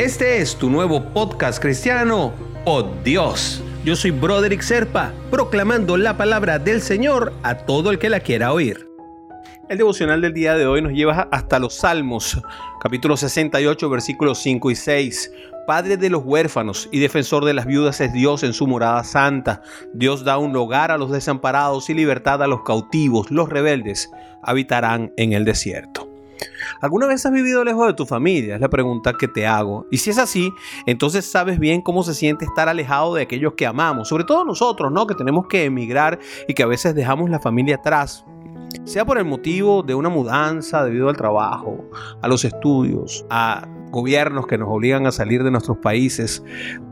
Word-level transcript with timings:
Este 0.00 0.40
es 0.40 0.56
tu 0.56 0.70
nuevo 0.70 1.12
podcast 1.12 1.60
cristiano, 1.60 2.32
Oh 2.64 2.90
Dios. 3.04 3.62
Yo 3.84 3.94
soy 3.94 4.12
Broderick 4.12 4.62
Serpa, 4.62 5.12
proclamando 5.30 5.98
la 5.98 6.16
palabra 6.16 6.58
del 6.58 6.80
Señor 6.80 7.34
a 7.42 7.54
todo 7.54 7.90
el 7.90 7.98
que 7.98 8.08
la 8.08 8.20
quiera 8.20 8.54
oír. 8.54 8.88
El 9.68 9.76
devocional 9.76 10.22
del 10.22 10.32
día 10.32 10.54
de 10.54 10.66
hoy 10.66 10.80
nos 10.80 10.92
lleva 10.92 11.28
hasta 11.30 11.58
los 11.58 11.74
Salmos, 11.74 12.40
capítulo 12.80 13.18
68, 13.18 13.90
versículos 13.90 14.38
5 14.38 14.70
y 14.70 14.74
6. 14.74 15.32
Padre 15.66 15.98
de 15.98 16.08
los 16.08 16.22
huérfanos 16.24 16.88
y 16.90 16.98
defensor 16.98 17.44
de 17.44 17.52
las 17.52 17.66
viudas 17.66 18.00
es 18.00 18.10
Dios 18.10 18.42
en 18.42 18.54
su 18.54 18.66
morada 18.66 19.04
santa. 19.04 19.60
Dios 19.92 20.24
da 20.24 20.38
un 20.38 20.56
hogar 20.56 20.90
a 20.92 20.96
los 20.96 21.10
desamparados 21.10 21.90
y 21.90 21.94
libertad 21.94 22.42
a 22.42 22.46
los 22.46 22.62
cautivos. 22.62 23.30
Los 23.30 23.50
rebeldes 23.50 24.10
habitarán 24.42 25.12
en 25.18 25.34
el 25.34 25.44
desierto. 25.44 25.99
¿Alguna 26.80 27.06
vez 27.06 27.24
has 27.26 27.32
vivido 27.32 27.64
lejos 27.64 27.86
de 27.86 27.94
tu 27.94 28.06
familia? 28.06 28.54
Es 28.54 28.60
la 28.60 28.68
pregunta 28.68 29.14
que 29.14 29.28
te 29.28 29.46
hago. 29.46 29.86
Y 29.90 29.98
si 29.98 30.10
es 30.10 30.18
así, 30.18 30.52
entonces 30.86 31.30
sabes 31.30 31.58
bien 31.58 31.82
cómo 31.82 32.02
se 32.02 32.14
siente 32.14 32.44
estar 32.44 32.68
alejado 32.68 33.14
de 33.14 33.22
aquellos 33.22 33.54
que 33.54 33.66
amamos, 33.66 34.08
sobre 34.08 34.24
todo 34.24 34.44
nosotros, 34.44 34.92
¿no? 34.92 35.06
Que 35.06 35.14
tenemos 35.14 35.46
que 35.48 35.64
emigrar 35.64 36.18
y 36.48 36.54
que 36.54 36.62
a 36.62 36.66
veces 36.66 36.94
dejamos 36.94 37.30
la 37.30 37.40
familia 37.40 37.76
atrás. 37.76 38.24
Sea 38.84 39.04
por 39.04 39.18
el 39.18 39.24
motivo 39.24 39.82
de 39.82 39.94
una 39.94 40.08
mudanza 40.08 40.84
debido 40.84 41.08
al 41.08 41.16
trabajo, 41.16 41.84
a 42.22 42.28
los 42.28 42.44
estudios, 42.44 43.26
a 43.28 43.66
gobiernos 43.90 44.46
que 44.46 44.58
nos 44.58 44.68
obligan 44.68 45.06
a 45.06 45.12
salir 45.12 45.42
de 45.42 45.50
nuestros 45.50 45.78
países, 45.78 46.44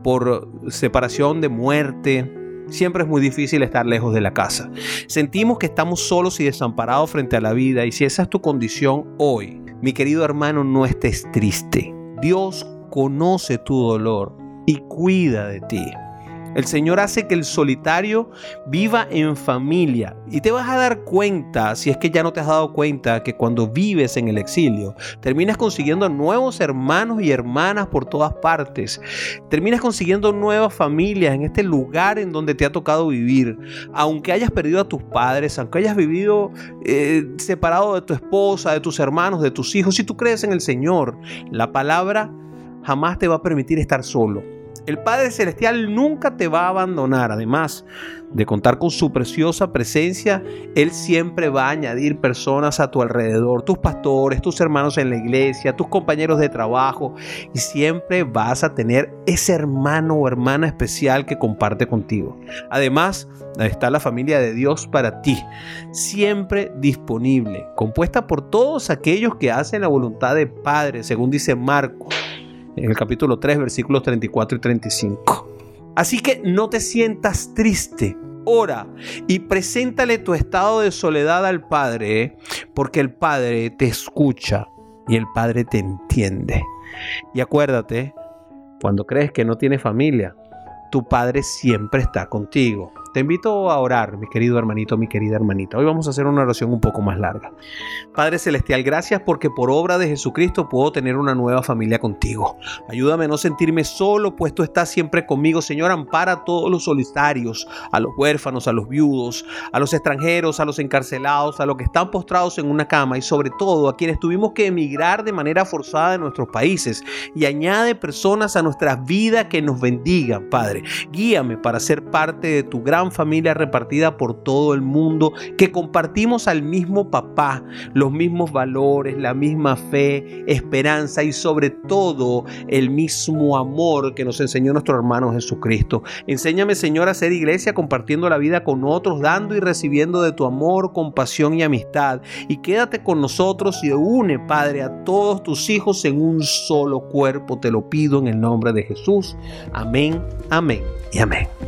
por 0.02 0.48
separación 0.68 1.40
de 1.40 1.48
muerte, 1.48 2.34
Siempre 2.70 3.02
es 3.02 3.08
muy 3.08 3.22
difícil 3.22 3.62
estar 3.62 3.86
lejos 3.86 4.12
de 4.12 4.20
la 4.20 4.34
casa. 4.34 4.70
Sentimos 5.06 5.58
que 5.58 5.66
estamos 5.66 6.00
solos 6.00 6.38
y 6.38 6.44
desamparados 6.44 7.10
frente 7.10 7.36
a 7.36 7.40
la 7.40 7.54
vida 7.54 7.86
y 7.86 7.92
si 7.92 8.04
esa 8.04 8.22
es 8.22 8.28
tu 8.28 8.42
condición 8.42 9.06
hoy, 9.16 9.58
mi 9.80 9.92
querido 9.92 10.24
hermano, 10.24 10.64
no 10.64 10.84
estés 10.84 11.30
triste. 11.32 11.94
Dios 12.20 12.66
conoce 12.90 13.58
tu 13.58 13.80
dolor 13.80 14.36
y 14.66 14.76
cuida 14.88 15.48
de 15.48 15.60
ti. 15.60 15.84
El 16.54 16.64
Señor 16.64 17.00
hace 17.00 17.26
que 17.26 17.34
el 17.34 17.44
solitario 17.44 18.30
viva 18.66 19.06
en 19.10 19.36
familia. 19.36 20.16
Y 20.30 20.40
te 20.40 20.50
vas 20.50 20.68
a 20.68 20.76
dar 20.76 21.04
cuenta, 21.04 21.76
si 21.76 21.90
es 21.90 21.96
que 21.96 22.10
ya 22.10 22.22
no 22.22 22.32
te 22.32 22.40
has 22.40 22.46
dado 22.46 22.72
cuenta, 22.72 23.22
que 23.22 23.36
cuando 23.36 23.68
vives 23.68 24.16
en 24.16 24.28
el 24.28 24.38
exilio, 24.38 24.94
terminas 25.20 25.56
consiguiendo 25.56 26.08
nuevos 26.08 26.60
hermanos 26.60 27.22
y 27.22 27.30
hermanas 27.30 27.86
por 27.88 28.06
todas 28.06 28.32
partes. 28.34 29.00
Terminas 29.50 29.80
consiguiendo 29.80 30.32
nuevas 30.32 30.74
familias 30.74 31.34
en 31.34 31.42
este 31.42 31.62
lugar 31.62 32.18
en 32.18 32.32
donde 32.32 32.54
te 32.54 32.64
ha 32.64 32.72
tocado 32.72 33.08
vivir. 33.08 33.58
Aunque 33.92 34.32
hayas 34.32 34.50
perdido 34.50 34.80
a 34.80 34.88
tus 34.88 35.02
padres, 35.02 35.58
aunque 35.58 35.78
hayas 35.78 35.96
vivido 35.96 36.50
eh, 36.84 37.26
separado 37.36 37.94
de 37.94 38.02
tu 38.02 38.14
esposa, 38.14 38.72
de 38.72 38.80
tus 38.80 38.98
hermanos, 38.98 39.42
de 39.42 39.50
tus 39.50 39.74
hijos, 39.74 39.96
si 39.96 40.04
tú 40.04 40.16
crees 40.16 40.44
en 40.44 40.52
el 40.52 40.60
Señor, 40.60 41.18
la 41.50 41.72
palabra 41.72 42.32
jamás 42.84 43.18
te 43.18 43.28
va 43.28 43.36
a 43.36 43.42
permitir 43.42 43.78
estar 43.78 44.02
solo 44.02 44.57
el 44.88 44.98
Padre 44.98 45.30
Celestial 45.30 45.94
nunca 45.94 46.36
te 46.36 46.48
va 46.48 46.62
a 46.62 46.68
abandonar. 46.70 47.30
Además 47.30 47.84
de 48.32 48.46
contar 48.46 48.78
con 48.78 48.90
su 48.90 49.12
preciosa 49.12 49.70
presencia, 49.70 50.42
Él 50.74 50.92
siempre 50.92 51.50
va 51.50 51.66
a 51.66 51.70
añadir 51.70 52.20
personas 52.20 52.80
a 52.80 52.90
tu 52.90 53.02
alrededor, 53.02 53.62
tus 53.62 53.78
pastores, 53.78 54.40
tus 54.40 54.60
hermanos 54.60 54.96
en 54.96 55.10
la 55.10 55.16
iglesia, 55.16 55.76
tus 55.76 55.88
compañeros 55.88 56.38
de 56.38 56.48
trabajo, 56.48 57.14
y 57.54 57.58
siempre 57.58 58.24
vas 58.24 58.64
a 58.64 58.74
tener 58.74 59.14
ese 59.26 59.52
hermano 59.52 60.14
o 60.14 60.26
hermana 60.26 60.66
especial 60.66 61.26
que 61.26 61.38
comparte 61.38 61.86
contigo. 61.86 62.38
Además, 62.70 63.28
está 63.58 63.90
la 63.90 64.00
familia 64.00 64.40
de 64.40 64.54
Dios 64.54 64.86
para 64.86 65.20
ti, 65.20 65.38
siempre 65.92 66.72
disponible, 66.76 67.66
compuesta 67.76 68.26
por 68.26 68.48
todos 68.50 68.88
aquellos 68.88 69.36
que 69.36 69.50
hacen 69.50 69.82
la 69.82 69.88
voluntad 69.88 70.34
de 70.34 70.46
Padre, 70.46 71.02
según 71.02 71.30
dice 71.30 71.54
Marcos 71.54 72.14
en 72.78 72.90
el 72.90 72.96
capítulo 72.96 73.38
3, 73.38 73.58
versículos 73.58 74.02
34 74.02 74.58
y 74.58 74.60
35. 74.60 75.48
Así 75.96 76.20
que 76.20 76.40
no 76.44 76.70
te 76.70 76.80
sientas 76.80 77.52
triste. 77.54 78.16
Ora 78.44 78.86
y 79.26 79.40
preséntale 79.40 80.16
tu 80.18 80.32
estado 80.32 80.80
de 80.80 80.90
soledad 80.90 81.44
al 81.44 81.68
Padre, 81.68 82.38
porque 82.74 83.00
el 83.00 83.12
Padre 83.12 83.68
te 83.70 83.86
escucha 83.86 84.66
y 85.06 85.16
el 85.16 85.26
Padre 85.34 85.64
te 85.64 85.78
entiende. 85.78 86.62
Y 87.34 87.40
acuérdate, 87.40 88.14
cuando 88.80 89.04
crees 89.04 89.32
que 89.32 89.44
no 89.44 89.58
tienes 89.58 89.82
familia, 89.82 90.34
tu 90.90 91.06
Padre 91.06 91.42
siempre 91.42 92.00
está 92.00 92.26
contigo. 92.28 92.92
Te 93.12 93.20
invito 93.20 93.70
a 93.70 93.78
orar, 93.78 94.18
mi 94.18 94.28
querido 94.28 94.58
hermanito, 94.58 94.98
mi 94.98 95.08
querida 95.08 95.36
hermanita. 95.36 95.78
Hoy 95.78 95.86
vamos 95.86 96.06
a 96.06 96.10
hacer 96.10 96.26
una 96.26 96.42
oración 96.42 96.70
un 96.70 96.80
poco 96.80 97.00
más 97.00 97.18
larga. 97.18 97.52
Padre 98.14 98.38
Celestial, 98.38 98.82
gracias 98.82 99.22
porque 99.24 99.48
por 99.48 99.70
obra 99.70 99.96
de 99.96 100.08
Jesucristo 100.08 100.68
puedo 100.68 100.92
tener 100.92 101.16
una 101.16 101.34
nueva 101.34 101.62
familia 101.62 101.98
contigo. 102.00 102.58
Ayúdame 102.88 103.24
a 103.24 103.28
no 103.28 103.38
sentirme 103.38 103.84
solo, 103.84 104.36
pues 104.36 104.54
tú 104.54 104.62
estás 104.62 104.90
siempre 104.90 105.24
conmigo. 105.24 105.62
Señor, 105.62 105.90
ampara 105.90 106.32
a 106.32 106.44
todos 106.44 106.70
los 106.70 106.84
solitarios, 106.84 107.66
a 107.90 107.98
los 107.98 108.12
huérfanos, 108.18 108.68
a 108.68 108.72
los 108.72 108.86
viudos, 108.88 109.46
a 109.72 109.80
los 109.80 109.94
extranjeros, 109.94 110.60
a 110.60 110.66
los 110.66 110.78
encarcelados, 110.78 111.60
a 111.60 111.66
los 111.66 111.78
que 111.78 111.84
están 111.84 112.10
postrados 112.10 112.58
en 112.58 112.70
una 112.70 112.86
cama 112.86 113.16
y 113.16 113.22
sobre 113.22 113.50
todo 113.58 113.88
a 113.88 113.96
quienes 113.96 114.20
tuvimos 114.20 114.52
que 114.52 114.66
emigrar 114.66 115.24
de 115.24 115.32
manera 115.32 115.64
forzada 115.64 116.12
de 116.12 116.18
nuestros 116.18 116.48
países. 116.48 117.02
Y 117.34 117.46
añade 117.46 117.94
personas 117.94 118.54
a 118.54 118.62
nuestras 118.62 119.02
vidas 119.06 119.46
que 119.46 119.62
nos 119.62 119.80
bendigan, 119.80 120.50
Padre. 120.50 120.82
Guíame 121.10 121.56
para 121.56 121.80
ser 121.80 122.04
parte 122.10 122.48
de 122.48 122.62
tu 122.62 122.82
gran 122.82 122.97
familia 123.10 123.54
repartida 123.54 124.16
por 124.16 124.42
todo 124.42 124.74
el 124.74 124.82
mundo, 124.82 125.32
que 125.56 125.72
compartimos 125.72 126.48
al 126.48 126.62
mismo 126.62 127.10
papá, 127.10 127.62
los 127.94 128.12
mismos 128.12 128.52
valores, 128.52 129.16
la 129.16 129.34
misma 129.34 129.76
fe, 129.76 130.44
esperanza 130.46 131.22
y 131.22 131.32
sobre 131.32 131.70
todo 131.70 132.44
el 132.68 132.90
mismo 132.90 133.56
amor 133.56 134.14
que 134.14 134.24
nos 134.24 134.40
enseñó 134.40 134.72
nuestro 134.72 134.96
hermano 134.96 135.32
Jesucristo. 135.32 136.02
Enséñame, 136.26 136.74
Señor, 136.74 137.08
a 137.08 137.14
ser 137.14 137.32
iglesia 137.32 137.74
compartiendo 137.74 138.28
la 138.28 138.38
vida 138.38 138.64
con 138.64 138.84
otros, 138.84 139.20
dando 139.20 139.54
y 139.54 139.60
recibiendo 139.60 140.22
de 140.22 140.32
tu 140.32 140.44
amor, 140.44 140.92
compasión 140.92 141.54
y 141.54 141.62
amistad. 141.62 142.20
Y 142.48 142.58
quédate 142.58 143.02
con 143.02 143.20
nosotros 143.20 143.82
y 143.82 143.90
une, 143.90 144.38
Padre, 144.38 144.82
a 144.82 145.04
todos 145.04 145.42
tus 145.42 145.70
hijos 145.70 146.04
en 146.04 146.20
un 146.20 146.42
solo 146.42 147.00
cuerpo. 147.00 147.58
Te 147.58 147.70
lo 147.70 147.88
pido 147.88 148.18
en 148.18 148.28
el 148.28 148.40
nombre 148.40 148.72
de 148.72 148.82
Jesús. 148.82 149.36
Amén, 149.72 150.22
amén 150.50 150.82
y 151.12 151.18
amén. 151.18 151.67